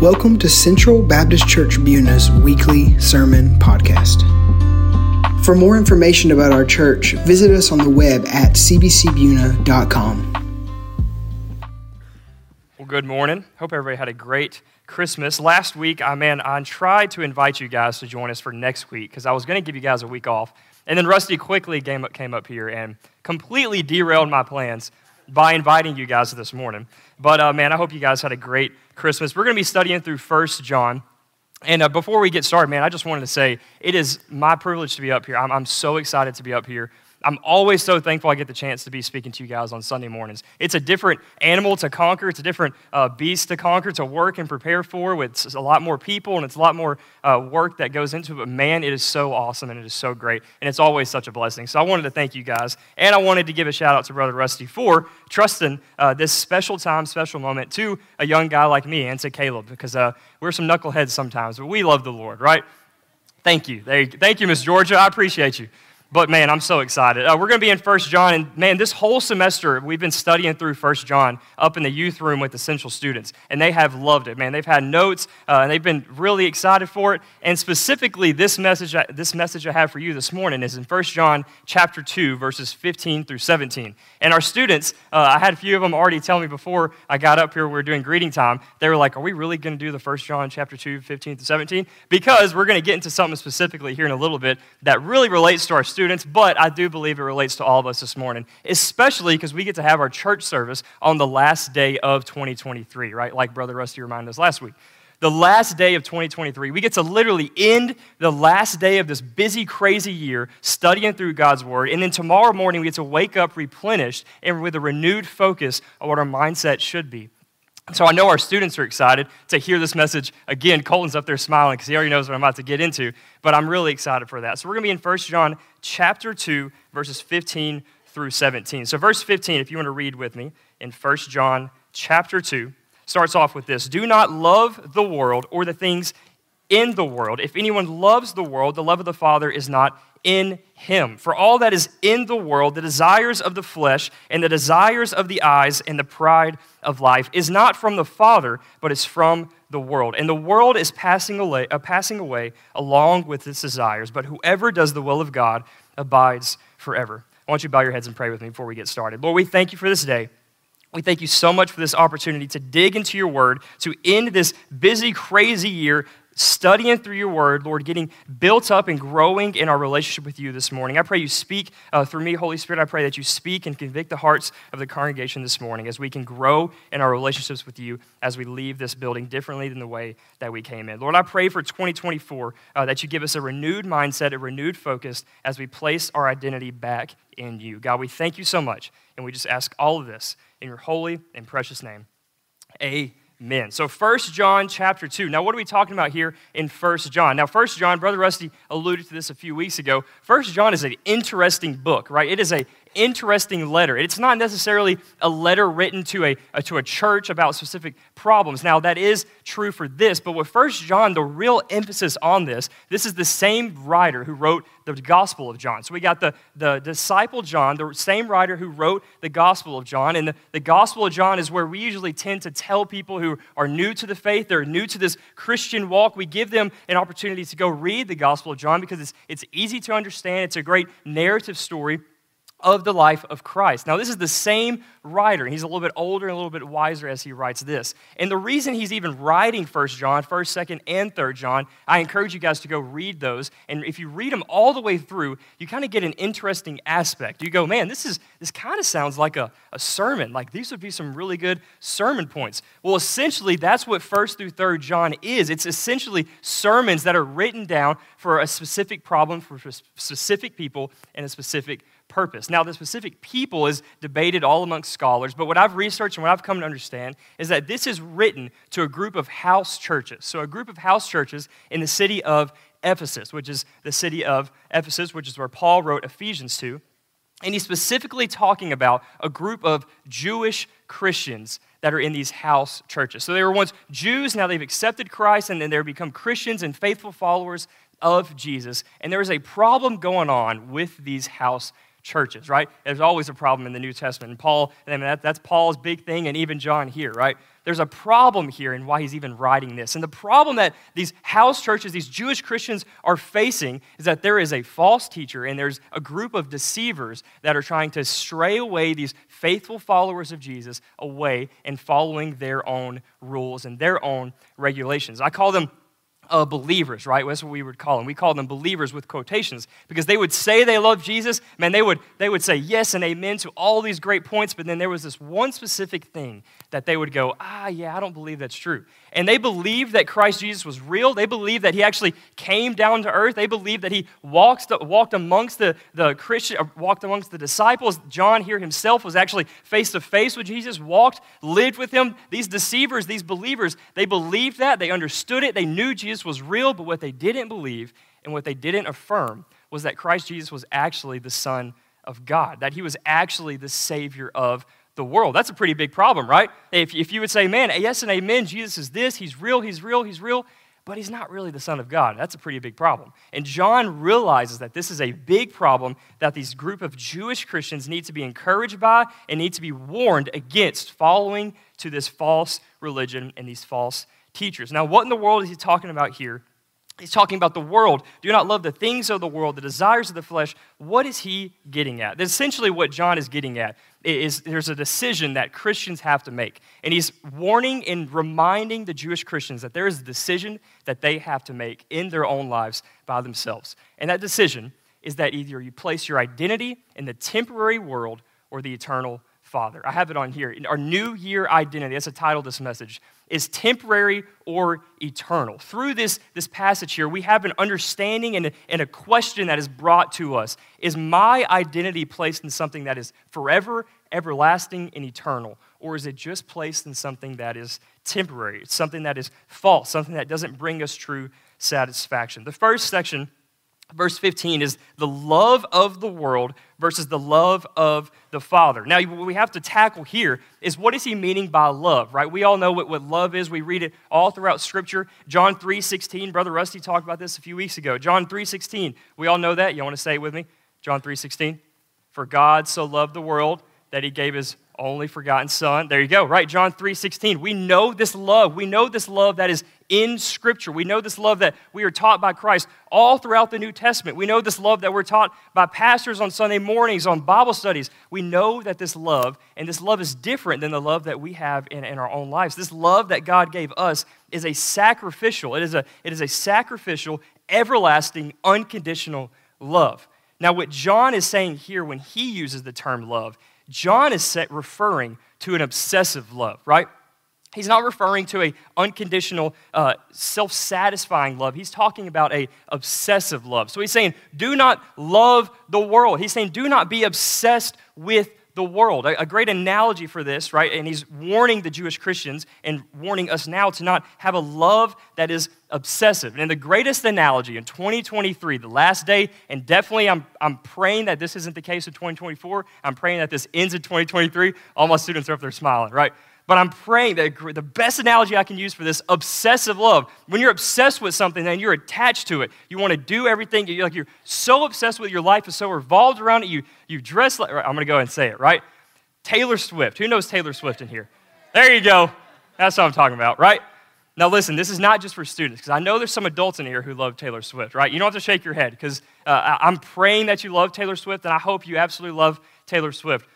[0.00, 4.22] Welcome to Central Baptist Church Buna's weekly sermon podcast.
[5.44, 10.32] For more information about our church, visit us on the web at cbcbuna.com.
[12.78, 13.44] Well, good morning.
[13.58, 15.38] Hope everybody had a great Christmas.
[15.38, 18.90] Last week, I man, I tried to invite you guys to join us for next
[18.90, 20.54] week because I was going to give you guys a week off,
[20.86, 24.92] and then Rusty quickly came up, came up here and completely derailed my plans
[25.28, 26.86] by inviting you guys this morning.
[27.18, 29.34] But uh, man, I hope you guys had a great Christmas.
[29.34, 31.02] We're going to be studying through First John.
[31.62, 34.56] And uh, before we get started, man, I just wanted to say it is my
[34.56, 35.36] privilege to be up here.
[35.36, 36.90] I'm, I'm so excited to be up here.
[37.22, 39.82] I'm always so thankful I get the chance to be speaking to you guys on
[39.82, 40.42] Sunday mornings.
[40.58, 44.38] It's a different animal to conquer, it's a different uh, beast to conquer, to work
[44.38, 47.76] and prepare for with a lot more people, and it's a lot more uh, work
[47.78, 48.36] that goes into it.
[48.36, 51.28] But man, it is so awesome and it is so great, and it's always such
[51.28, 51.66] a blessing.
[51.66, 54.06] So I wanted to thank you guys, and I wanted to give a shout out
[54.06, 58.64] to Brother Rusty for trusting uh, this special time, special moment to a young guy
[58.64, 62.12] like me and to Caleb, because uh, we're some knuckleheads sometimes, but we love the
[62.12, 62.64] Lord, right?
[63.42, 63.82] Thank you.
[63.82, 64.96] Thank you, Miss Georgia.
[64.96, 65.68] I appreciate you.
[66.12, 67.24] But man, I'm so excited.
[67.24, 70.10] Uh, we're going to be in First John, and man, this whole semester we've been
[70.10, 73.94] studying through First John up in the youth room with Central students, and they have
[73.94, 74.36] loved it.
[74.36, 77.22] Man, they've had notes, uh, and they've been really excited for it.
[77.42, 81.12] And specifically, this message, this message I have for you this morning is in First
[81.12, 83.94] John chapter two, verses 15 through 17.
[84.20, 87.18] And our students, uh, I had a few of them already tell me before I
[87.18, 87.68] got up here.
[87.68, 88.58] We were doing greeting time.
[88.80, 91.36] They were like, "Are we really going to do the First John chapter two, 15
[91.36, 94.58] through 17?" Because we're going to get into something specifically here in a little bit
[94.82, 97.78] that really relates to our students students, but I do believe it relates to all
[97.78, 101.26] of us this morning, especially because we get to have our church service on the
[101.26, 103.34] last day of 2023, right?
[103.34, 104.72] Like Brother Rusty reminded us last week.
[105.18, 109.20] The last day of 2023, we get to literally end the last day of this
[109.20, 111.90] busy, crazy year studying through God's Word.
[111.90, 115.82] And then tomorrow morning, we get to wake up replenished and with a renewed focus
[116.00, 117.28] on what our mindset should be.
[117.92, 120.32] So I know our students are excited to hear this message.
[120.46, 123.12] Again, Colton's up there smiling because he already knows what I'm about to get into,
[123.42, 124.58] but I'm really excited for that.
[124.58, 128.86] So we're going to be in 1 John chapter 2, verses 15 through 17.
[128.86, 132.72] So verse 15, if you want to read with me in 1 John chapter 2,
[133.06, 136.14] starts off with this Do not love the world or the things
[136.68, 137.40] in the world.
[137.40, 141.16] If anyone loves the world, the love of the Father is not in him.
[141.16, 145.12] For all that is in the world, the desires of the flesh and the desires
[145.12, 149.04] of the eyes and the pride of life is not from the Father, but is
[149.04, 150.14] from the world.
[150.18, 154.72] And the world is passing away, uh, passing away along with its desires, but whoever
[154.72, 155.64] does the will of God
[155.96, 157.24] abides forever.
[157.46, 159.22] I want you to bow your heads and pray with me before we get started.
[159.22, 160.30] Lord, we thank you for this day.
[160.92, 164.28] We thank you so much for this opportunity to dig into your word, to end
[164.28, 169.68] this busy, crazy year studying through your word, Lord, getting built up and growing in
[169.68, 170.98] our relationship with you this morning.
[170.98, 172.80] I pray you speak uh, through me, Holy Spirit.
[172.80, 175.98] I pray that you speak and convict the hearts of the congregation this morning as
[175.98, 179.78] we can grow in our relationships with you as we leave this building differently than
[179.78, 181.00] the way that we came in.
[181.00, 184.76] Lord, I pray for 2024 uh, that you give us a renewed mindset, a renewed
[184.76, 187.80] focus as we place our identity back in you.
[187.80, 190.76] God, we thank you so much, and we just ask all of this in your
[190.76, 192.06] holy and precious name.
[192.82, 193.70] Amen men.
[193.70, 195.28] So First John chapter 2.
[195.28, 197.36] Now what are we talking about here in First John?
[197.36, 200.04] Now First John, Brother Rusty alluded to this a few weeks ago.
[200.22, 202.28] First John is an interesting book, right?
[202.28, 203.96] It is a interesting letter.
[203.96, 208.64] It's not necessarily a letter written to a, a, to a church about specific problems.
[208.64, 212.68] Now, that is true for this, but with First John, the real emphasis on this,
[212.88, 215.82] this is the same writer who wrote the Gospel of John.
[215.82, 219.84] So we got the, the disciple John, the same writer who wrote the Gospel of
[219.84, 220.16] John.
[220.16, 223.38] And the, the Gospel of John is where we usually tend to tell people who
[223.56, 226.96] are new to the faith, they're new to this Christian walk, we give them an
[226.96, 230.44] opportunity to go read the Gospel of John because it's, it's easy to understand.
[230.44, 232.00] It's a great narrative story
[232.62, 233.86] of the life of Christ.
[233.86, 235.46] Now, this is the same writer.
[235.46, 237.94] He's a little bit older and a little bit wiser as he writes this.
[238.16, 242.34] And the reason he's even writing 1 John, 1st, 2nd, and 3rd John, I encourage
[242.34, 243.50] you guys to go read those.
[243.68, 246.80] And if you read them all the way through, you kind of get an interesting
[246.84, 247.42] aspect.
[247.42, 250.32] You go, man, this is this kind of sounds like a, a sermon.
[250.32, 252.62] Like these would be some really good sermon points.
[252.82, 255.50] Well, essentially, that's what 1st through 3rd John is.
[255.50, 259.58] It's essentially sermons that are written down for a specific problem, for
[259.96, 262.50] specific people, and a specific purpose.
[262.50, 266.30] Now, the specific people is debated all amongst scholars, but what I've researched and what
[266.30, 270.26] I've come to understand is that this is written to a group of house churches.
[270.26, 272.52] So, a group of house churches in the city of
[272.82, 276.82] Ephesus, which is the city of Ephesus, which is where Paul wrote Ephesians to.
[277.42, 282.82] And he's specifically talking about a group of Jewish Christians that are in these house
[282.86, 283.24] churches.
[283.24, 286.76] So they were once Jews, now they've accepted Christ, and then they've become Christians and
[286.76, 287.66] faithful followers
[288.02, 288.84] of Jesus.
[289.00, 292.68] And there is a problem going on with these house churches, right?
[292.84, 294.30] There's always a problem in the New Testament.
[294.30, 297.36] And Paul, I mean, that, that's Paul's big thing, and even John here, right?
[297.64, 299.94] There's a problem here in why he's even writing this.
[299.94, 304.38] And the problem that these house churches, these Jewish Christians are facing is that there
[304.38, 308.56] is a false teacher and there's a group of deceivers that are trying to stray
[308.56, 314.32] away these faithful followers of Jesus away and following their own rules and their own
[314.56, 315.20] regulations.
[315.20, 315.70] I call them
[316.30, 317.26] uh, believers, right?
[317.26, 318.06] That's what we would call them.
[318.06, 321.40] We call them believers with quotations because they would say they love Jesus.
[321.58, 324.66] Man, they would, they would say yes and amen to all these great points, but
[324.66, 328.14] then there was this one specific thing that they would go, ah, yeah, I don't
[328.14, 328.84] believe that's true.
[329.12, 331.14] And they believed that Christ Jesus was real.
[331.14, 333.34] They believed that he actually came down to earth.
[333.34, 337.98] They believed that he walked, walked amongst the, the Christian, uh, walked amongst the disciples.
[338.08, 342.14] John here himself was actually face to face with Jesus, walked, lived with him.
[342.30, 344.78] These deceivers, these believers, they believed that.
[344.78, 345.54] They understood it.
[345.54, 347.92] They knew Jesus was real, but what they didn't believe
[348.24, 351.74] and what they didn't affirm was that Christ Jesus was actually the Son
[352.04, 355.34] of God, that he was actually the Savior of the world.
[355.34, 356.50] That's a pretty big problem, right?
[356.72, 359.82] If, if you would say, man, yes and amen, Jesus is this, he's real, he's
[359.82, 360.44] real, he's real,
[360.84, 362.16] but he's not really the Son of God.
[362.18, 363.12] That's a pretty big problem.
[363.32, 367.88] And John realizes that this is a big problem that these group of Jewish Christians
[367.88, 372.60] need to be encouraged by and need to be warned against following to this false
[372.80, 374.72] religion and these false teachers.
[374.72, 376.42] Now, what in the world is he talking about here?
[377.00, 378.02] He's talking about the world.
[378.22, 380.54] Do not love the things of the world, the desires of the flesh.
[380.78, 382.20] What is he getting at?
[382.20, 386.60] Essentially, what John is getting at is there's a decision that Christians have to make.
[386.84, 391.18] And he's warning and reminding the Jewish Christians that there is a decision that they
[391.18, 393.76] have to make in their own lives by themselves.
[393.98, 398.60] And that decision is that either you place your identity in the temporary world or
[398.62, 399.84] the eternal Father.
[399.84, 400.54] I have it on here.
[400.68, 403.00] Our New Year identity, that's the title of this message,
[403.30, 405.58] is temporary or eternal.
[405.58, 409.58] Through this, this passage here, we have an understanding and a, and a question that
[409.58, 410.56] is brought to us.
[410.80, 415.56] Is my identity placed in something that is forever, everlasting, and eternal?
[415.78, 418.62] Or is it just placed in something that is temporary?
[418.62, 422.44] It's something that is false, something that doesn't bring us true satisfaction.
[422.44, 423.30] The first section
[423.94, 428.84] verse 15 is the love of the world versus the love of the Father.
[428.86, 432.30] Now, what we have to tackle here is what is he meaning by love, right?
[432.30, 433.50] We all know what, what love is.
[433.50, 435.06] We read it all throughout Scripture.
[435.28, 437.98] John 3 16, Brother Rusty talked about this a few weeks ago.
[437.98, 439.74] John 3 16, we all know that.
[439.74, 440.46] You want to say it with me?
[440.80, 441.60] John 3 16.
[442.12, 445.86] For God so loved the world that he gave his only begotten son.
[445.88, 446.48] There you go, right?
[446.48, 447.40] John 3 16.
[447.40, 448.56] We know this love.
[448.56, 450.72] We know this love that is in Scripture.
[450.72, 454.16] We know this love that we are taught by Christ all throughout the New Testament.
[454.16, 457.90] We know this love that we're taught by pastors on Sunday mornings, on Bible studies.
[458.08, 461.34] We know that this love, and this love is different than the love that we
[461.34, 462.56] have in, in our own lives.
[462.56, 466.28] This love that God gave us is a sacrificial, it is a, it is a
[466.28, 470.08] sacrificial, everlasting, unconditional love.
[470.38, 473.36] Now, what John is saying here when he uses the term love
[473.70, 476.88] John is referring to an obsessive love, right?
[477.54, 481.54] He's not referring to a unconditional, uh, self-satisfying love.
[481.54, 483.70] He's talking about a obsessive love.
[483.70, 486.20] So he's saying, do not love the world.
[486.20, 489.06] He's saying, do not be obsessed with the world.
[489.06, 490.72] A, great analogy for this, right?
[490.72, 494.96] And he's warning the Jewish Christians and warning us now to not have a love
[495.16, 496.36] that is obsessive.
[496.36, 501.18] And the greatest analogy in 2023, the last day, and definitely I'm, I'm praying that
[501.18, 502.66] this isn't the case in 2024.
[502.82, 504.54] I'm praying that this ends in 2023.
[504.76, 506.12] All my students are up there smiling, right?
[506.50, 510.40] But I'm praying that the best analogy I can use for this obsessive love, when
[510.40, 513.84] you're obsessed with something and you're attached to it, you want to do everything, you're
[513.84, 517.38] like you're so obsessed with your life is so revolved around it, you, you dress
[517.38, 518.62] like, I'm going to go and say it, right?
[519.22, 519.98] Taylor Swift.
[519.98, 521.08] Who knows Taylor Swift in here?
[521.54, 522.10] There you go.
[522.58, 523.60] That's what I'm talking about, right?
[524.16, 526.66] Now, listen, this is not just for students, because I know there's some adults in
[526.66, 527.92] here who love Taylor Swift, right?
[527.92, 530.96] You don't have to shake your head, because uh, I'm praying that you love Taylor
[530.96, 533.28] Swift, and I hope you absolutely love Taylor Swift.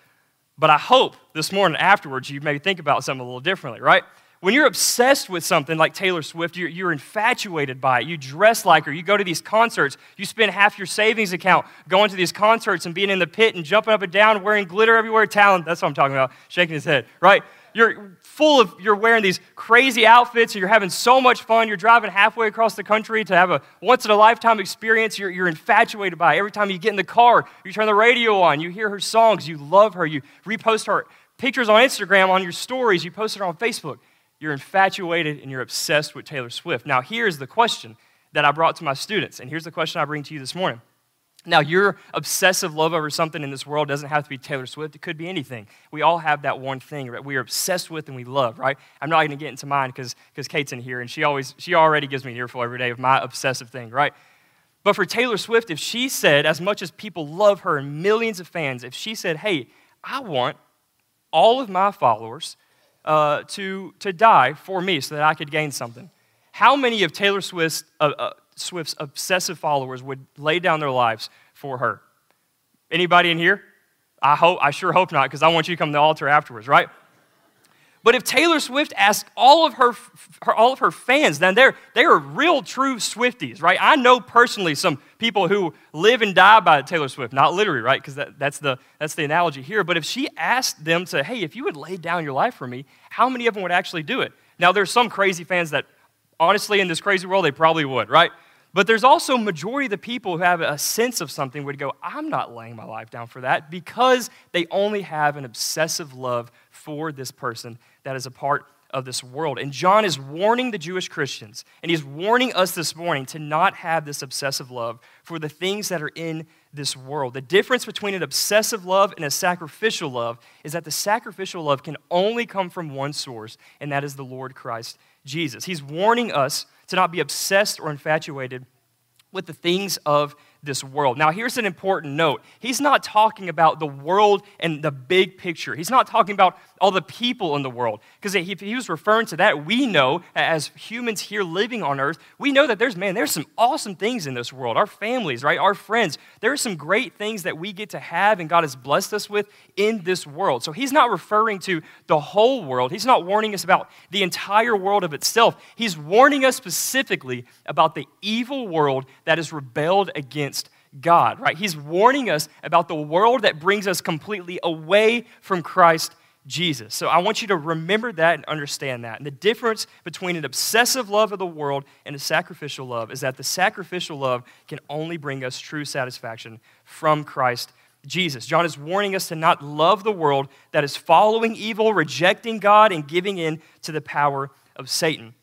[0.58, 4.04] But I hope this morning afterwards you may think about something a little differently, right?
[4.44, 8.06] When you're obsessed with something like Taylor Swift, you're, you're, infatuated by it.
[8.06, 8.92] You dress like her.
[8.92, 9.96] You go to these concerts.
[10.18, 13.54] You spend half your savings account going to these concerts and being in the pit
[13.54, 15.26] and jumping up and down, wearing glitter everywhere.
[15.26, 17.42] Colton, that's what I'm talking about, shaking his head, right?
[17.72, 21.68] You're full of, you're wearing these crazy outfits, and you're having so much fun.
[21.68, 25.20] You're driving halfway across the country to have a once in a lifetime experience.
[25.20, 26.38] You're, you're infatuated by it.
[26.38, 28.98] Every time you get in the car, you turn the radio on, you hear her
[28.98, 31.06] songs, you love her, you repost her
[31.38, 33.98] pictures on Instagram, on your stories, you post her on Facebook.
[34.40, 36.86] You're infatuated and you're obsessed with Taylor Swift.
[36.86, 37.96] Now, here's the question
[38.32, 40.56] that I brought to my students, and here's the question I bring to you this
[40.56, 40.80] morning.
[41.46, 44.94] Now, your obsessive love over something in this world doesn't have to be Taylor Swift.
[44.94, 45.66] It could be anything.
[45.90, 48.78] We all have that one thing that we are obsessed with and we love, right?
[49.00, 50.14] I'm not going to get into mine because
[50.48, 52.98] Kate's in here and she always she already gives me an earful every day of
[52.98, 54.14] my obsessive thing, right?
[54.84, 58.38] But for Taylor Swift, if she said, as much as people love her and millions
[58.38, 59.68] of fans, if she said, hey,
[60.04, 60.58] I want
[61.32, 62.56] all of my followers
[63.04, 66.10] uh, to, to die for me so that I could gain something,
[66.52, 71.30] how many of Taylor Swift's, uh, uh, Swift's obsessive followers would lay down their lives
[71.52, 72.00] for her?
[72.90, 73.62] Anybody in here?
[74.22, 76.28] I hope, I sure hope not, because I want you to come to the altar
[76.28, 76.88] afterwards, right?
[78.04, 79.92] But if Taylor Swift asked all of her,
[80.42, 83.78] her, all of her fans, then they're, they are real true Swifties, right?
[83.80, 88.00] I know personally some people who live and die by Taylor Swift, not literally, right?
[88.00, 89.84] Because that, that's, the, that's the analogy here.
[89.84, 92.66] But if she asked them to, hey, if you would lay down your life for
[92.66, 94.32] me, how many of them would actually do it?
[94.58, 95.86] Now, there's some crazy fans that,
[96.38, 98.32] honestly, in this crazy world, they probably would, right?
[98.74, 101.78] But there's also a majority of the people who have a sense of something would
[101.78, 106.12] go, I'm not laying my life down for that because they only have an obsessive
[106.12, 109.58] love for this person that is a part of this world.
[109.58, 113.74] And John is warning the Jewish Christians, and he's warning us this morning to not
[113.74, 117.34] have this obsessive love for the things that are in this world.
[117.34, 121.84] The difference between an obsessive love and a sacrificial love is that the sacrificial love
[121.84, 125.64] can only come from one source, and that is the Lord Christ Jesus.
[125.64, 128.66] He's warning us to not be obsessed or infatuated
[129.32, 131.18] with the things of this world.
[131.18, 132.42] Now, here's an important note.
[132.58, 135.74] He's not talking about the world and the big picture.
[135.74, 138.00] He's not talking about all the people in the world.
[138.20, 142.18] Because if he was referring to that, we know, as humans here living on earth,
[142.38, 144.76] we know that there's, man, there's some awesome things in this world.
[144.76, 145.58] Our families, right?
[145.58, 146.18] Our friends.
[146.40, 149.30] There are some great things that we get to have and God has blessed us
[149.30, 150.62] with in this world.
[150.62, 152.92] So he's not referring to the whole world.
[152.92, 155.56] He's not warning us about the entire world of itself.
[155.76, 160.53] He's warning us specifically about the evil world that has rebelled against
[161.00, 161.56] God, right?
[161.56, 166.14] He's warning us about the world that brings us completely away from Christ
[166.46, 166.94] Jesus.
[166.94, 169.18] So I want you to remember that and understand that.
[169.18, 173.20] And the difference between an obsessive love of the world and a sacrificial love is
[173.20, 177.72] that the sacrificial love can only bring us true satisfaction from Christ
[178.06, 178.44] Jesus.
[178.44, 182.92] John is warning us to not love the world that is following evil, rejecting God,
[182.92, 185.34] and giving in to the power of Satan.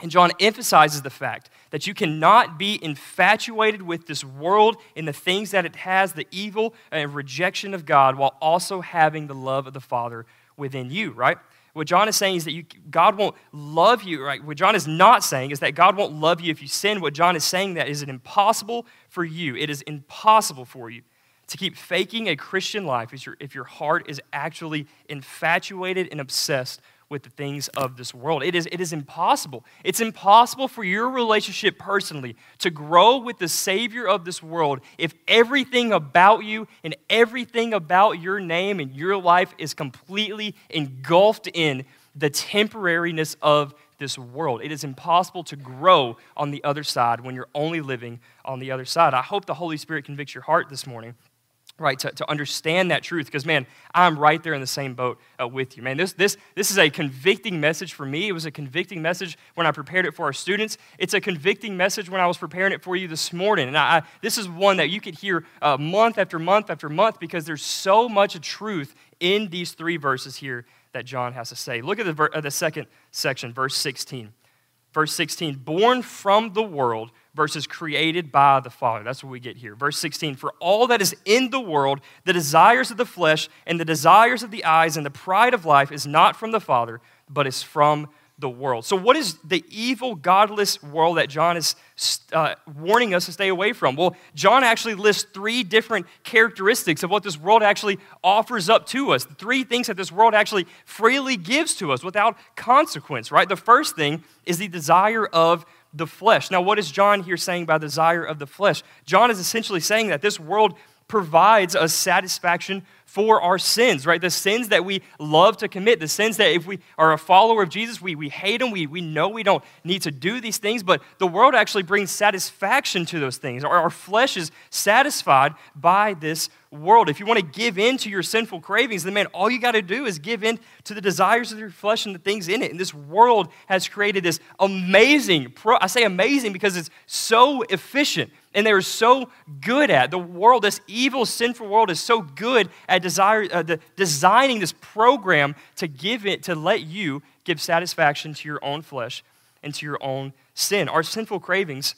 [0.00, 5.12] And John emphasizes the fact that you cannot be infatuated with this world and the
[5.12, 9.66] things that it has, the evil and rejection of God, while also having the love
[9.66, 11.38] of the Father within you, right?
[11.74, 14.42] What John is saying is that you, God won't love you, right?
[14.42, 17.00] What John is not saying is that God won't love you if you sin.
[17.00, 21.02] What John is saying that is it impossible for you, it is impossible for you
[21.48, 26.20] to keep faking a Christian life if your, if your heart is actually infatuated and
[26.20, 28.42] obsessed with the things of this world.
[28.42, 29.64] It is, it is impossible.
[29.82, 35.14] It's impossible for your relationship personally to grow with the Savior of this world if
[35.26, 41.84] everything about you and everything about your name and your life is completely engulfed in
[42.14, 44.60] the temporariness of this world.
[44.62, 48.70] It is impossible to grow on the other side when you're only living on the
[48.70, 49.14] other side.
[49.14, 51.14] I hope the Holy Spirit convicts your heart this morning
[51.78, 55.18] right to, to understand that truth because man i'm right there in the same boat
[55.40, 55.96] uh, with you man.
[55.96, 58.28] This, this, this is a convicting message for me.
[58.28, 60.78] It was a convicting message when i prepared it for our students.
[60.98, 63.68] It's a convicting message when i was preparing it for you this morning.
[63.68, 66.88] And I, I this is one that you could hear uh, month after month after
[66.88, 71.56] month because there's so much truth in these three verses here that john has to
[71.56, 71.80] say.
[71.80, 74.32] Look at the, ver- uh, the second section verse 16
[74.92, 79.04] verse 16 born from the world versus created by the Father.
[79.04, 79.74] That's what we get here.
[79.74, 83.78] Verse 16 For all that is in the world, the desires of the flesh and
[83.78, 87.00] the desires of the eyes and the pride of life is not from the Father,
[87.28, 88.84] but is from the world.
[88.84, 91.74] So, what is the evil, godless world that John is
[92.32, 93.96] uh, warning us to stay away from?
[93.96, 99.12] Well, John actually lists three different characteristics of what this world actually offers up to
[99.12, 99.24] us.
[99.24, 103.48] Three things that this world actually freely gives to us without consequence, right?
[103.48, 106.50] The first thing is the desire of the flesh.
[106.50, 108.82] Now, what is John here saying by desire of the flesh?
[109.04, 110.74] John is essentially saying that this world
[111.08, 114.20] provides us satisfaction for our sins, right?
[114.20, 117.62] The sins that we love to commit, the sins that if we are a follower
[117.62, 120.58] of Jesus, we, we hate them, we, we know we don't need to do these
[120.58, 123.64] things, but the world actually brings satisfaction to those things.
[123.64, 127.08] Our, our flesh is satisfied by this world.
[127.08, 129.72] If you want to give in to your sinful cravings, then man, all you got
[129.72, 132.60] to do is give in to the desires of your flesh and the things in
[132.60, 132.70] it.
[132.70, 138.30] And this world has created this amazing, pro- I say amazing because it's so efficient
[138.58, 140.10] and they're so good at.
[140.10, 144.72] The world, this evil, sinful world, is so good at desire, uh, the, designing this
[144.72, 149.22] program to give it, to let you give satisfaction to your own flesh
[149.62, 150.88] and to your own sin.
[150.88, 151.94] Our sinful cravings,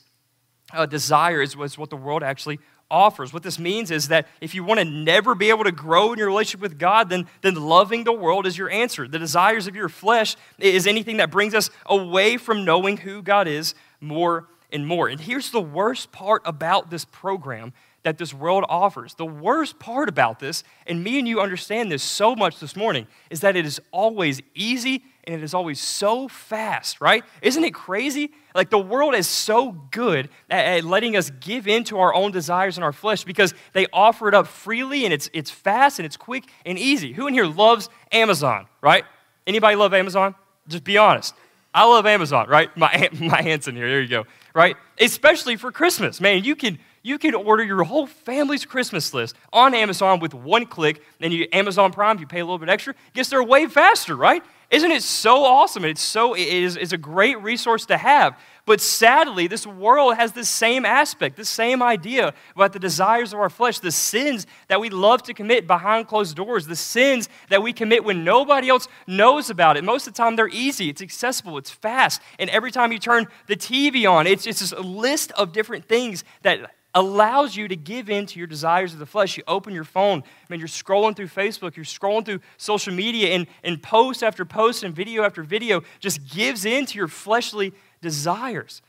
[0.75, 3.33] uh, desires was what the world actually offers.
[3.33, 6.19] What this means is that if you want to never be able to grow in
[6.19, 9.09] your relationship with God, then, then loving the world is your answer.
[9.09, 13.49] The desires of your flesh is anything that brings us away from knowing who God
[13.49, 15.09] is more and more.
[15.09, 17.73] And here's the worst part about this program
[18.03, 19.15] that this world offers.
[19.15, 23.07] The worst part about this, and me and you understand this so much this morning,
[23.29, 27.25] is that it is always easy and it is always so fast, right?
[27.43, 28.33] Isn't it crazy?
[28.55, 32.79] Like the world is so good at, letting us give in to our own desires
[32.79, 36.17] and our flesh because they offer it up freely and it's, it's fast and it's
[36.17, 37.13] quick and easy.
[37.13, 39.05] Who in here loves Amazon, right?
[39.47, 40.35] Anybody love Amazon?
[40.69, 41.35] Just be honest.
[41.73, 42.75] I love Amazon, right?
[42.77, 43.89] My, my aunt's in here.
[43.89, 44.77] There you go, right?
[44.99, 46.21] Especially for Christmas.
[46.21, 50.67] Man, you can you can order your whole family's Christmas list on Amazon with one
[50.67, 51.03] click.
[51.19, 54.43] Then you Amazon Prime, you pay a little bit extra, gets there way faster, right?
[54.71, 55.85] Isn't it so awesome?
[55.85, 58.39] It's so it is it's a great resource to have.
[58.71, 63.41] But sadly, this world has the same aspect, the same idea about the desires of
[63.41, 67.65] our flesh, the sins that we love to commit behind closed doors, the sins that
[67.65, 69.83] we commit when nobody else knows about it.
[69.83, 72.23] Most of the time, they're easy, it's accessible, it's fast.
[72.39, 75.87] And every time you turn the TV on, it's, it's just a list of different
[75.87, 79.37] things that allows you to give in to your desires of the flesh.
[79.37, 83.49] You open your phone, man, you're scrolling through Facebook, you're scrolling through social media, and,
[83.65, 88.83] and post after post and video after video just gives in to your fleshly desires.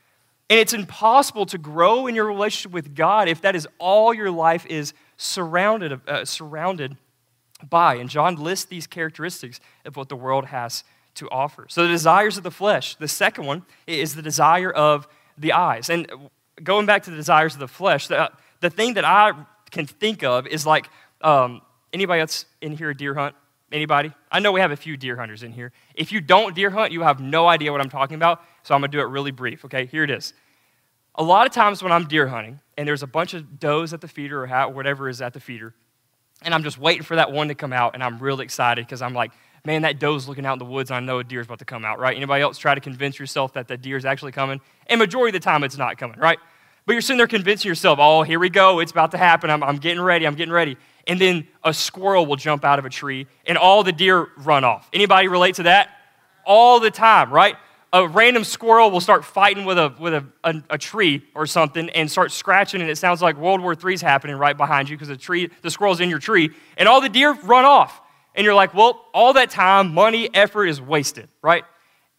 [0.50, 4.30] And it's impossible to grow in your relationship with God if that is all your
[4.30, 6.98] life is surrounded, uh, surrounded
[7.70, 7.96] by.
[7.96, 10.84] And John lists these characteristics of what the world has
[11.16, 11.68] to offer.
[11.70, 12.96] So, the desires of the flesh.
[12.96, 15.90] The second one is the desire of the eyes.
[15.90, 16.12] And
[16.62, 19.32] going back to the desires of the flesh, the, the thing that I
[19.72, 20.90] can think of is like
[21.22, 21.62] um,
[21.94, 23.36] anybody else in here a deer hunt?
[23.72, 24.12] Anybody?
[24.30, 25.72] I know we have a few deer hunters in here.
[25.96, 28.82] If you don't deer hunt, you have no idea what I'm talking about, so I'm
[28.82, 29.86] gonna do it really brief, okay?
[29.86, 30.34] Here it is.
[31.16, 34.02] A lot of times when I'm deer hunting and there's a bunch of does at
[34.02, 35.74] the feeder or whatever is at the feeder,
[36.44, 39.02] and I'm just waiting for that one to come out, and I'm really excited because
[39.02, 39.32] I'm like,
[39.66, 41.66] man, that doe's looking out in the woods, and I know a deer's about to
[41.66, 42.16] come out, right?
[42.16, 44.60] Anybody else try to convince yourself that the deer's actually coming?
[44.88, 46.40] And majority of the time, it's not coming, right?
[46.86, 49.62] But you're sitting there convincing yourself, oh, here we go, it's about to happen, I'm,
[49.64, 50.78] I'm getting ready, I'm getting ready.
[51.08, 54.64] And then a squirrel will jump out of a tree, and all the deer run
[54.64, 54.90] off.
[54.94, 55.90] Anybody relate to that?
[56.44, 57.56] All the time, right?
[57.94, 61.90] A random squirrel will start fighting with a, with a, a, a tree or something
[61.90, 64.96] and start scratching, and it sounds like World War III is happening right behind you
[64.96, 68.02] because the tree, the squirrel's in your tree, and all the deer run off.
[68.34, 71.66] And you're like, well, all that time, money, effort is wasted, right?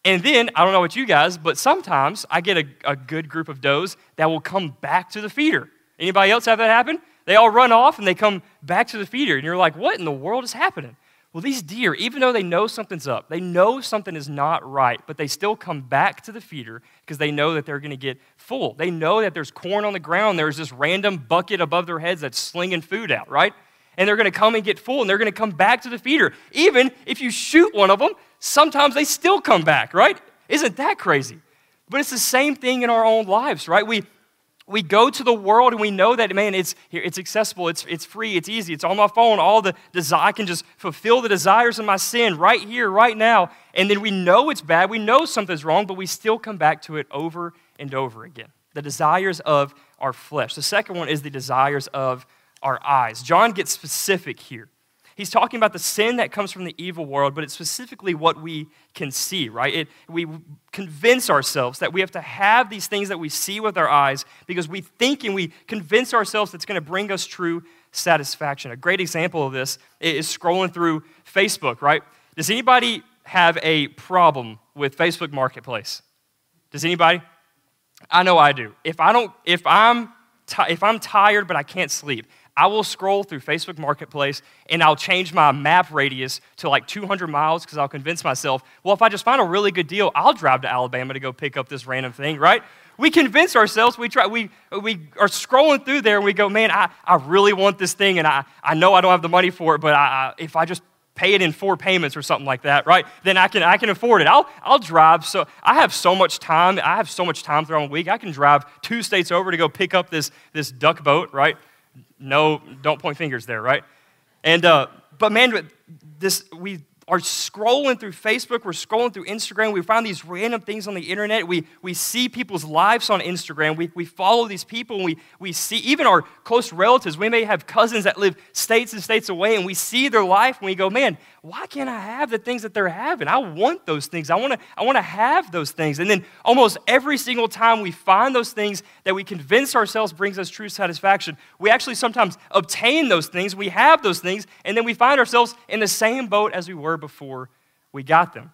[0.04, 3.28] And then, I don't know about you guys, but sometimes I get a, a good
[3.28, 5.70] group of does that will come back to the feeder.
[5.98, 7.00] Anybody else have that happen?
[7.24, 9.36] They all run off and they come back to the feeder.
[9.36, 10.96] And you're like, what in the world is happening?
[11.32, 15.00] Well, these deer, even though they know something's up, they know something is not right,
[15.06, 17.96] but they still come back to the feeder because they know that they're going to
[17.96, 18.74] get full.
[18.74, 20.38] They know that there's corn on the ground.
[20.38, 23.54] There's this random bucket above their heads that's slinging food out, right?
[23.96, 25.88] And they're going to come and get full and they're going to come back to
[25.88, 26.34] the feeder.
[26.52, 30.20] Even if you shoot one of them, sometimes they still come back, right?
[30.50, 31.38] Isn't that crazy?
[31.88, 33.86] But it's the same thing in our own lives, right?
[33.86, 34.04] We,
[34.66, 38.04] we go to the world and we know that, man, it's, it's accessible, it's, it's
[38.04, 39.38] free, it's easy, it's on my phone.
[39.38, 43.16] All the desire, I can just fulfill the desires of my sin right here, right
[43.16, 43.50] now.
[43.74, 46.82] And then we know it's bad, we know something's wrong, but we still come back
[46.82, 48.48] to it over and over again.
[48.74, 50.54] The desires of our flesh.
[50.54, 52.26] The second one is the desires of
[52.62, 53.22] our eyes.
[53.22, 54.68] John gets specific here.
[55.22, 58.42] He's talking about the sin that comes from the evil world, but it's specifically what
[58.42, 59.72] we can see, right?
[59.72, 60.26] It, we
[60.72, 64.24] convince ourselves that we have to have these things that we see with our eyes
[64.48, 68.72] because we think and we convince ourselves that's going to bring us true satisfaction.
[68.72, 72.02] A great example of this is scrolling through Facebook, right?
[72.34, 76.02] Does anybody have a problem with Facebook Marketplace?
[76.72, 77.22] Does anybody?
[78.10, 78.74] I know I do.
[78.82, 80.08] If I don't, if I'm,
[80.48, 82.26] t- if I'm tired but I can't sleep,
[82.56, 87.26] I will scroll through Facebook Marketplace and I'll change my map radius to like 200
[87.28, 90.34] miles because I'll convince myself, well, if I just find a really good deal, I'll
[90.34, 92.62] drive to Alabama to go pick up this random thing, right?
[92.98, 94.50] We convince ourselves, we, try, we,
[94.82, 98.18] we are scrolling through there and we go, man, I, I really want this thing
[98.18, 100.54] and I, I know I don't have the money for it, but I, I, if
[100.54, 100.82] I just
[101.14, 103.06] pay it in four payments or something like that, right?
[103.24, 104.26] Then I can, I can afford it.
[104.26, 105.24] I'll, I'll drive.
[105.24, 106.78] So I have so much time.
[106.82, 108.08] I have so much time throughout the week.
[108.08, 111.56] I can drive two states over to go pick up this, this duck boat, right?
[112.22, 113.82] No, don't point fingers there, right?
[114.44, 114.86] And, uh,
[115.18, 115.68] but man,
[116.18, 120.86] this, we are scrolling through Facebook, we're scrolling through Instagram, we find these random things
[120.86, 121.48] on the internet.
[121.48, 123.76] We, we see people's lives on Instagram.
[123.76, 127.18] We, we follow these people, and we, we see even our close relatives.
[127.18, 130.58] We may have cousins that live states and states away, and we see their life,
[130.60, 133.26] and we go, man, why can't I have the things that they're having?
[133.26, 134.30] I want those things.
[134.30, 135.98] I want to I want to have those things.
[135.98, 140.38] And then almost every single time we find those things that we convince ourselves brings
[140.38, 144.84] us true satisfaction, we actually sometimes obtain those things, we have those things, and then
[144.84, 147.50] we find ourselves in the same boat as we were before
[147.92, 148.52] we got them.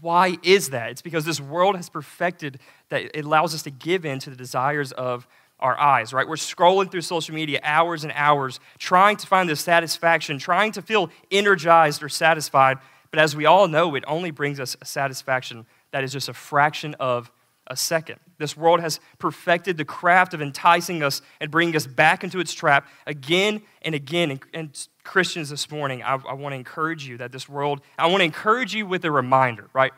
[0.00, 0.92] Why is that?
[0.92, 4.36] It's because this world has perfected that it allows us to give in to the
[4.36, 5.26] desires of
[5.60, 6.28] our eyes, right?
[6.28, 10.82] We're scrolling through social media hours and hours, trying to find this satisfaction, trying to
[10.82, 12.78] feel energized or satisfied.
[13.10, 16.34] But as we all know, it only brings us a satisfaction that is just a
[16.34, 17.30] fraction of
[17.66, 18.18] a second.
[18.38, 22.52] This world has perfected the craft of enticing us and bringing us back into its
[22.52, 24.32] trap again and again.
[24.32, 28.06] And, and Christians, this morning, I, I want to encourage you that this world, I
[28.08, 29.92] want to encourage you with a reminder, right?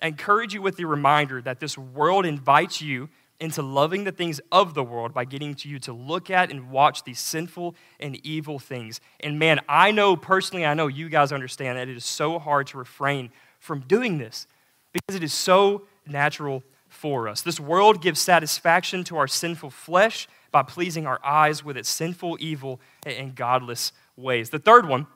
[0.00, 4.40] I encourage you with the reminder that this world invites you into loving the things
[4.52, 8.24] of the world by getting to you to look at and watch these sinful and
[8.24, 9.00] evil things.
[9.20, 12.66] And man, I know personally, I know you guys understand that it is so hard
[12.68, 14.46] to refrain from doing this
[14.92, 17.40] because it is so natural for us.
[17.40, 22.36] This world gives satisfaction to our sinful flesh by pleasing our eyes with its sinful,
[22.40, 24.50] evil, and godless ways.
[24.50, 25.06] The third one,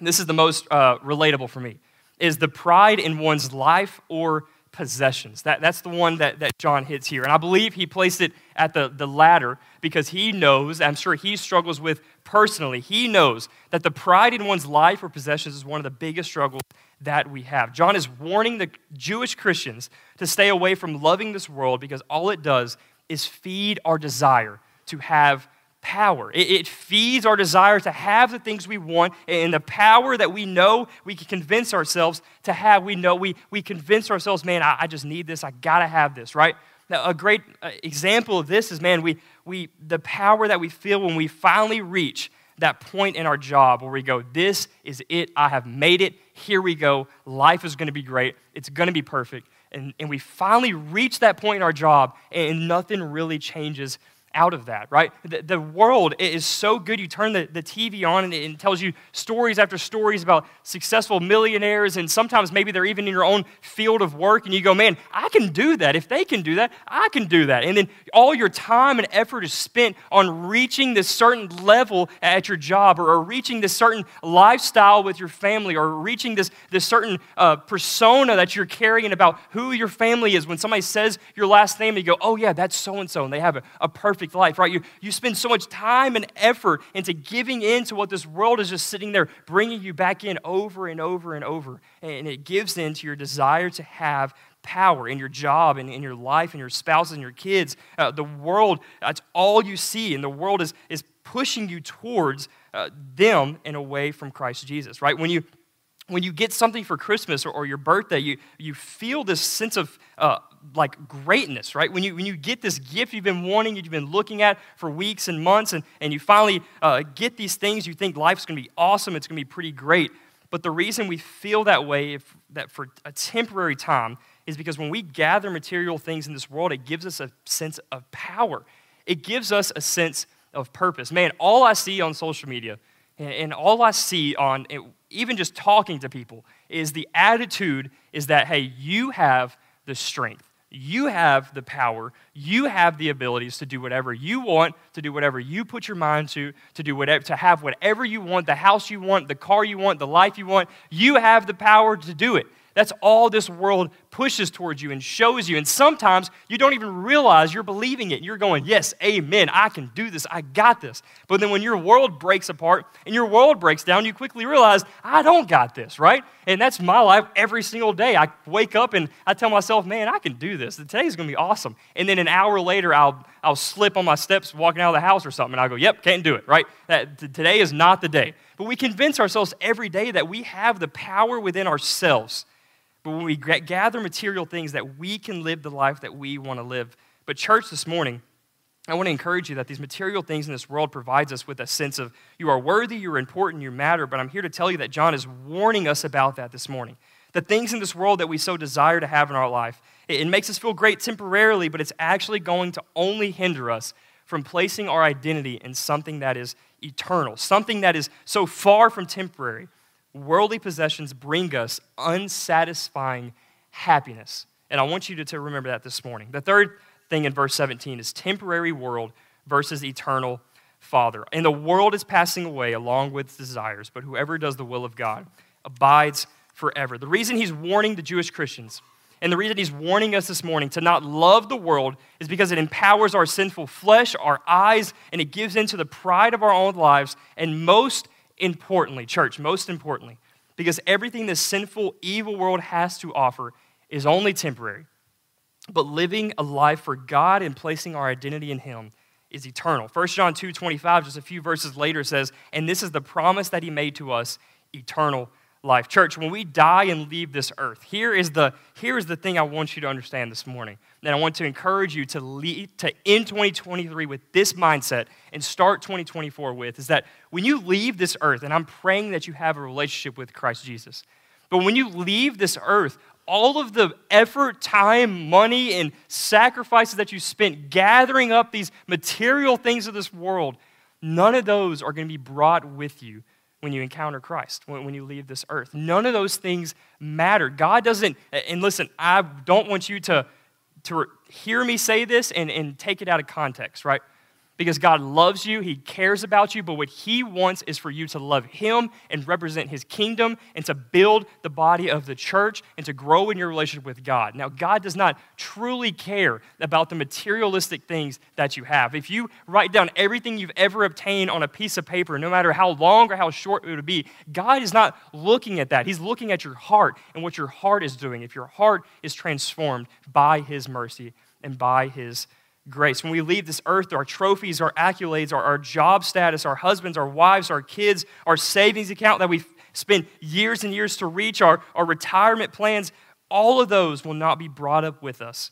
[0.00, 1.78] this is the most uh, relatable for me,
[2.18, 5.42] is the pride in one's life or possessions.
[5.42, 7.22] That, that's the one that, that John hits here.
[7.22, 11.14] And I believe he placed it at the, the latter because he knows, I'm sure
[11.14, 15.64] he struggles with personally, he knows that the pride in one's life or possessions is
[15.64, 16.62] one of the biggest struggles
[17.00, 17.72] that we have.
[17.72, 22.30] John is warning the Jewish Christians to stay away from loving this world because all
[22.30, 22.76] it does
[23.08, 25.48] is feed our desire to have
[25.82, 26.30] power.
[26.32, 30.32] It, it, feeds our desire to have the things we want and the power that
[30.32, 32.84] we know we can convince ourselves to have.
[32.84, 35.42] We know we, we convince ourselves, man, I, I just need this.
[35.44, 36.54] I got to have this, right?
[36.88, 40.68] Now, a great uh, example of this is, man, we, we, the power that we
[40.68, 45.02] feel when we finally reach that point in our job where we go, this is
[45.08, 45.30] it.
[45.36, 46.14] I have made it.
[46.34, 47.08] Here we go.
[47.24, 48.36] Life is going to be great.
[48.54, 49.48] It's going to be perfect.
[49.72, 53.98] And, and we finally reach that point in our job, and nothing really changes
[54.34, 55.12] out of that, right?
[55.24, 57.00] The, the, world is so good.
[57.00, 61.20] You turn the, the TV on and it tells you stories after stories about successful
[61.20, 64.74] millionaires, and sometimes maybe they're even in your own field of work, and you go,
[64.74, 65.96] man, I can do that.
[65.96, 67.64] If they can do that, I can do that.
[67.64, 72.48] And then all your time and effort is spent on reaching this certain level at
[72.48, 76.84] your job, or, or reaching this certain lifestyle with your family, or reaching this, this
[76.84, 80.46] certain uh, persona that you're carrying about who your family is.
[80.46, 83.32] When somebody says your last name, you go, oh, yeah, that's so and so, and
[83.32, 84.70] they have a, a perfect perfect life, right?
[84.70, 88.60] You, you spend so much time and effort into giving in to what this world
[88.60, 91.80] is just sitting there bringing you back in over and over and over.
[92.02, 96.02] And it gives in to your desire to have power in your job and in
[96.02, 97.78] your life and your spouses and your kids.
[97.96, 102.50] Uh, the world, that's all you see, and the world is, is pushing you towards
[102.74, 105.16] uh, them and away from Christ Jesus, right?
[105.16, 105.44] When you
[106.08, 109.76] when you get something for Christmas or, or your birthday, you, you feel this sense
[109.76, 110.38] of uh,
[110.74, 111.92] like greatness, right?
[111.92, 114.90] When you, when you get this gift you've been wanting, you've been looking at for
[114.90, 118.60] weeks and months, and, and you finally uh, get these things, you think life's gonna
[118.60, 120.10] be awesome, it's gonna be pretty great.
[120.50, 124.78] But the reason we feel that way, if, that for a temporary time, is because
[124.78, 128.64] when we gather material things in this world, it gives us a sense of power.
[129.06, 131.12] It gives us a sense of purpose.
[131.12, 132.78] Man, all I see on social media
[133.18, 137.90] and, and all I see on it, even just talking to people, is the attitude
[138.12, 140.49] is that, hey, you have the strength.
[140.70, 142.12] You have the power.
[142.32, 145.96] You have the abilities to do whatever you want, to do whatever you put your
[145.96, 149.34] mind to, to do whatever, to have whatever you want, the house you want, the
[149.34, 150.68] car you want, the life you want.
[150.88, 152.46] You have the power to do it.
[152.74, 155.56] That's all this world pushes towards you and shows you.
[155.56, 158.22] And sometimes you don't even realize you're believing it.
[158.22, 161.02] You're going, Yes, amen, I can do this, I got this.
[161.26, 164.84] But then when your world breaks apart and your world breaks down, you quickly realize,
[165.02, 166.22] I don't got this, right?
[166.46, 168.16] And that's my life every single day.
[168.16, 170.76] I wake up and I tell myself, Man, I can do this.
[170.76, 171.74] Today's gonna be awesome.
[171.96, 175.06] And then an hour later, I'll, I'll slip on my steps walking out of the
[175.06, 176.66] house or something, and I'll go, Yep, can't do it, right?
[176.86, 178.34] That, today is not the day.
[178.56, 182.44] But we convince ourselves every day that we have the power within ourselves
[183.02, 186.58] but when we gather material things that we can live the life that we want
[186.58, 186.96] to live.
[187.26, 188.22] But church this morning,
[188.88, 191.60] I want to encourage you that these material things in this world provides us with
[191.60, 194.70] a sense of you are worthy, you're important, you matter, but I'm here to tell
[194.70, 196.96] you that John is warning us about that this morning.
[197.32, 200.20] The things in this world that we so desire to have in our life, it,
[200.20, 204.42] it makes us feel great temporarily, but it's actually going to only hinder us from
[204.42, 209.68] placing our identity in something that is eternal, something that is so far from temporary
[210.14, 213.32] worldly possessions bring us unsatisfying
[213.70, 214.46] happiness.
[214.70, 216.28] And I want you to, to remember that this morning.
[216.30, 219.12] The third thing in verse 17 is temporary world
[219.46, 220.40] versus eternal
[220.78, 221.24] Father.
[221.32, 224.96] And the world is passing away along with desires, but whoever does the will of
[224.96, 225.26] God
[225.64, 226.98] abides forever.
[226.98, 228.80] The reason he's warning the Jewish Christians
[229.22, 232.52] and the reason he's warning us this morning to not love the world is because
[232.52, 236.52] it empowers our sinful flesh, our eyes, and it gives into the pride of our
[236.52, 237.16] own lives.
[237.36, 238.08] And most
[238.40, 240.18] importantly, church, most importantly,
[240.56, 243.52] because everything this sinful, evil world has to offer
[243.88, 244.86] is only temporary,
[245.72, 248.90] but living a life for God and placing our identity in Him
[249.30, 249.88] is eternal.
[249.92, 253.48] 1 John 2 25, just a few verses later, says, And this is the promise
[253.50, 254.38] that He made to us
[254.74, 255.30] eternal
[255.62, 255.88] life.
[255.88, 259.38] Church, when we die and leave this earth, here is the, here is the thing
[259.38, 260.78] I want you to understand this morning.
[261.02, 265.44] And I want to encourage you to, lead, to end 2023 with this mindset and
[265.44, 269.34] start 2024 with is that when you leave this earth, and I'm praying that you
[269.34, 271.02] have a relationship with Christ Jesus,
[271.50, 272.96] but when you leave this earth,
[273.26, 279.56] all of the effort, time, money, and sacrifices that you spent gathering up these material
[279.56, 280.56] things of this world,
[281.02, 283.22] none of those are going to be brought with you
[283.60, 285.74] when you encounter Christ, when, you leave this earth.
[285.74, 287.50] None of those things matter.
[287.50, 290.26] God doesn't, and listen, I don't want you to,
[290.84, 294.00] to hear me say this and, and take it out of context, right?
[294.60, 298.06] Because God loves you, He cares about you, but what He wants is for you
[298.08, 302.62] to love Him and represent His kingdom and to build the body of the church
[302.76, 304.34] and to grow in your relationship with God.
[304.34, 308.94] Now, God does not truly care about the materialistic things that you have.
[308.94, 312.52] If you write down everything you've ever obtained on a piece of paper, no matter
[312.52, 315.86] how long or how short it would be, God is not looking at that.
[315.86, 318.20] He's looking at your heart and what your heart is doing.
[318.20, 322.26] If your heart is transformed by His mercy and by His
[322.70, 323.02] grace.
[323.02, 326.96] When we leave this earth, our trophies, our accolades, our, our job status, our husbands,
[326.96, 331.42] our wives, our kids, our savings account that we've spent years and years to reach,
[331.42, 332.92] our, our retirement plans,
[333.30, 335.50] all of those will not be brought up with us.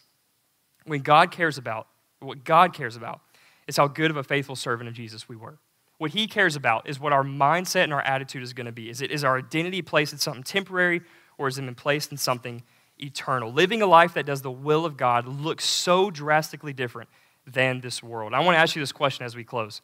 [0.84, 1.86] When God cares about,
[2.20, 3.20] what God cares about,
[3.66, 5.58] is how good of a faithful servant of Jesus we were.
[5.98, 8.88] What he cares about is what our mindset and our attitude is going to be.
[8.88, 11.02] Is it is our identity placed in something temporary
[11.36, 12.62] or is it been placed in something
[13.00, 13.52] eternal.
[13.52, 17.08] Living a life that does the will of God looks so drastically different
[17.46, 18.34] than this world.
[18.34, 19.80] I want to ask you this question as we close.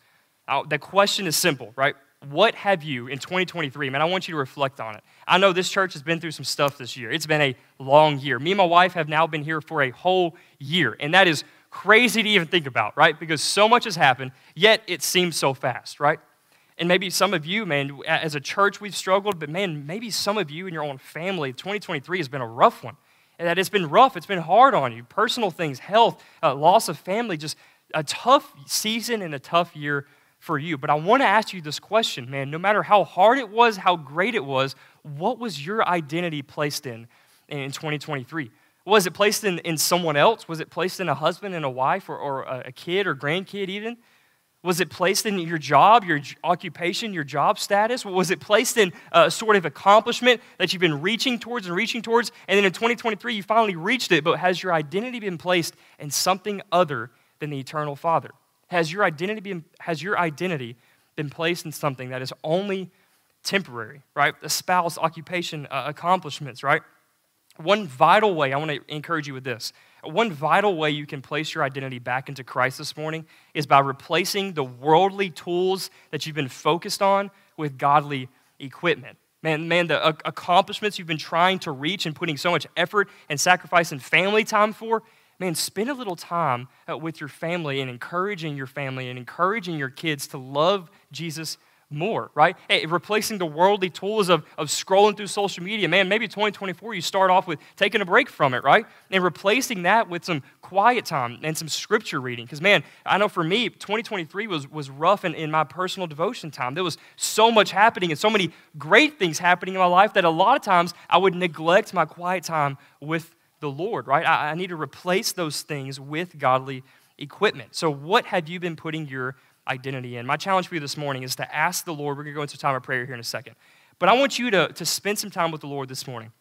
[0.46, 1.94] Uh, the question is simple, right?
[2.28, 3.90] What have you in 2023?
[3.90, 5.02] Man, I want you to reflect on it.
[5.26, 7.10] I know this church has been through some stuff this year.
[7.10, 8.38] It's been a long year.
[8.38, 11.44] Me and my wife have now been here for a whole year, and that is
[11.70, 13.18] crazy to even think about, right?
[13.18, 16.20] Because so much has happened, yet it seems so fast, right?
[16.78, 20.38] And maybe some of you, man, as a church, we've struggled, but man, maybe some
[20.38, 22.96] of you in your own family, 2023 has been a rough one
[23.38, 25.04] and that it's been rough, it's been hard on you.
[25.04, 27.56] Personal things, health, uh, loss of family, just
[27.94, 30.06] a tough season and a tough year
[30.38, 30.76] for you.
[30.76, 32.50] But I want to ask you this question, man.
[32.50, 36.86] No matter how hard it was, how great it was, what was your identity placed
[36.86, 37.06] in
[37.48, 38.50] in 2023?
[38.86, 40.46] Was it placed in, in someone else?
[40.46, 43.68] Was it placed in a husband and a wife or, or a kid or grandkid
[43.68, 43.96] even?
[44.64, 48.02] Was it placed in your job, your occupation, your job status?
[48.02, 52.00] Was it placed in a sort of accomplishment that you've been reaching towards and reaching
[52.00, 52.32] towards?
[52.48, 56.10] And then in 2023, you finally reached it, but has your identity been placed in
[56.10, 58.30] something other than the eternal Father?
[58.68, 60.76] Has your identity been, has your identity
[61.14, 62.90] been placed in something that is only
[63.42, 64.34] temporary, right?
[64.42, 66.80] A spouse, occupation, uh, accomplishments, right?
[67.58, 69.74] One vital way, I want to encourage you with this
[70.06, 73.80] one vital way you can place your identity back into Christ this morning is by
[73.80, 79.18] replacing the worldly tools that you've been focused on with godly equipment.
[79.42, 83.38] Man, man, the accomplishments you've been trying to reach and putting so much effort and
[83.38, 85.02] sacrifice and family time for,
[85.38, 89.78] man, spend a little time uh, with your family and encouraging your family and encouraging
[89.78, 91.58] your kids to love Jesus
[91.94, 92.56] more, right?
[92.68, 95.88] Hey, replacing the worldly tools of, of scrolling through social media.
[95.88, 98.86] Man, maybe 2024 you start off with taking a break from it, right?
[99.10, 102.44] And replacing that with some quiet time and some scripture reading.
[102.44, 106.50] Because, man, I know for me, 2023 was, was rough in, in my personal devotion
[106.50, 106.74] time.
[106.74, 110.24] There was so much happening and so many great things happening in my life that
[110.24, 114.26] a lot of times I would neglect my quiet time with the Lord, right?
[114.26, 116.82] I, I need to replace those things with godly
[117.18, 117.74] equipment.
[117.74, 119.36] So, what have you been putting your
[119.68, 120.26] identity in.
[120.26, 122.16] My challenge for you this morning is to ask the Lord.
[122.16, 123.54] We're going to go into a time of prayer here in a second.
[123.98, 126.32] But I want you to, to spend some time with the Lord this morning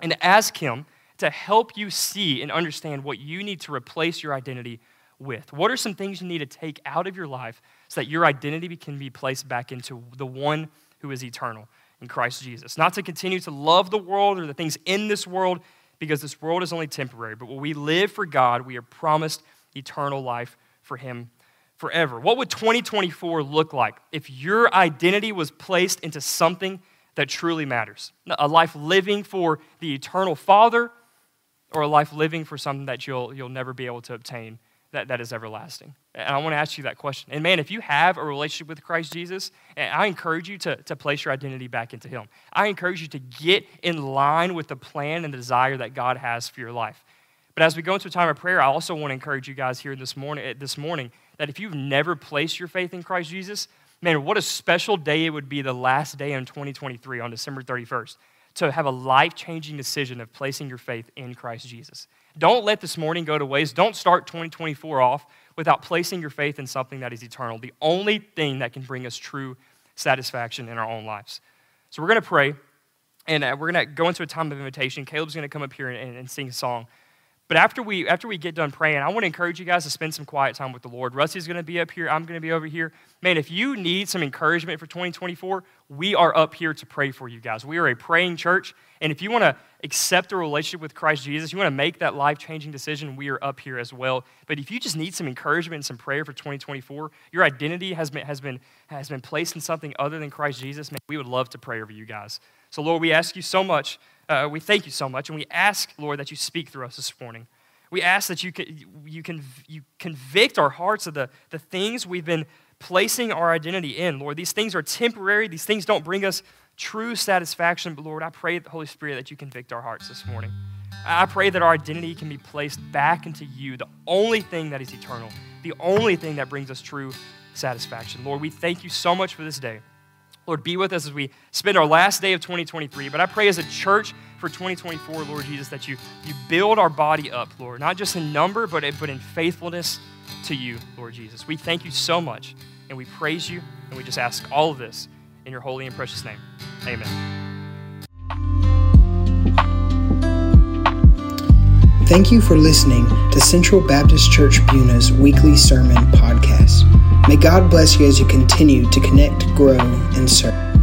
[0.00, 0.86] and to ask Him
[1.18, 4.80] to help you see and understand what you need to replace your identity
[5.18, 5.52] with.
[5.52, 8.26] What are some things you need to take out of your life so that your
[8.26, 11.68] identity can be placed back into the one who is eternal
[12.00, 12.76] in Christ Jesus?
[12.76, 15.60] Not to continue to love the world or the things in this world
[15.98, 19.42] because this world is only temporary, but when we live for God, we are promised
[19.74, 21.30] eternal life for Him
[21.76, 22.18] forever.
[22.18, 26.80] What would 2024 look like if your identity was placed into something
[27.14, 28.12] that truly matters?
[28.38, 30.90] A life living for the eternal Father
[31.72, 34.58] or a life living for something that you'll, you'll never be able to obtain
[34.92, 35.94] that, that is everlasting?
[36.14, 37.30] And I want to ask you that question.
[37.32, 40.96] And man, if you have a relationship with Christ Jesus, I encourage you to, to
[40.96, 42.28] place your identity back into Him.
[42.52, 46.16] I encourage you to get in line with the plan and the desire that God
[46.16, 47.04] has for your life.
[47.56, 49.54] But as we go into a time of prayer, I also want to encourage you
[49.54, 53.30] guys here this morning, this morning that if you've never placed your faith in Christ
[53.30, 53.66] Jesus,
[54.02, 57.62] man, what a special day it would be the last day in 2023 on December
[57.62, 58.16] 31st
[58.56, 62.08] to have a life changing decision of placing your faith in Christ Jesus.
[62.36, 63.74] Don't let this morning go to waste.
[63.74, 68.18] Don't start 2024 off without placing your faith in something that is eternal, the only
[68.18, 69.56] thing that can bring us true
[69.94, 71.40] satisfaction in our own lives.
[71.88, 72.54] So we're going to pray,
[73.26, 75.06] and uh, we're going to go into a time of invitation.
[75.06, 76.86] Caleb's going to come up here and, and sing a song.
[77.48, 79.90] But after we, after we get done praying, I want to encourage you guys to
[79.90, 81.14] spend some quiet time with the Lord.
[81.14, 82.08] Rusty's going to be up here.
[82.08, 82.92] I'm going to be over here.
[83.22, 87.28] Man, if you need some encouragement for 2024, we are up here to pray for
[87.28, 87.64] you guys.
[87.64, 88.74] We are a praying church.
[89.00, 89.54] And if you want to
[89.84, 93.28] accept a relationship with Christ Jesus, you want to make that life changing decision, we
[93.28, 94.24] are up here as well.
[94.48, 98.10] But if you just need some encouragement and some prayer for 2024, your identity has
[98.10, 101.26] been, has been, has been placed in something other than Christ Jesus, man, we would
[101.26, 102.40] love to pray over you guys.
[102.70, 105.46] So, Lord, we ask you so much uh, we thank you so much, and we
[105.50, 107.46] ask, Lord, that you speak through us this morning.
[107.90, 108.52] We ask that you,
[109.04, 112.46] you, can, you convict our hearts of the, the things we've been
[112.78, 114.18] placing our identity in.
[114.18, 116.42] Lord, these things are temporary, these things don't bring us
[116.76, 120.26] true satisfaction, but Lord, I pray, the Holy Spirit, that you convict our hearts this
[120.26, 120.50] morning.
[121.06, 124.82] I pray that our identity can be placed back into you, the only thing that
[124.82, 125.28] is eternal,
[125.62, 127.12] the only thing that brings us true
[127.54, 128.24] satisfaction.
[128.24, 129.80] Lord, we thank you so much for this day.
[130.46, 133.08] Lord, be with us as we spend our last day of 2023.
[133.08, 136.90] But I pray as a church for 2024, Lord Jesus, that you, you build our
[136.90, 139.98] body up, Lord, not just in number, but, but in faithfulness
[140.44, 141.46] to you, Lord Jesus.
[141.48, 142.54] We thank you so much,
[142.88, 145.08] and we praise you, and we just ask all of this
[145.44, 146.38] in your holy and precious name.
[146.86, 147.45] Amen.
[152.06, 156.84] Thank you for listening to Central Baptist Church Buna's weekly sermon podcast.
[157.28, 160.75] May God bless you as you continue to connect, grow, and serve.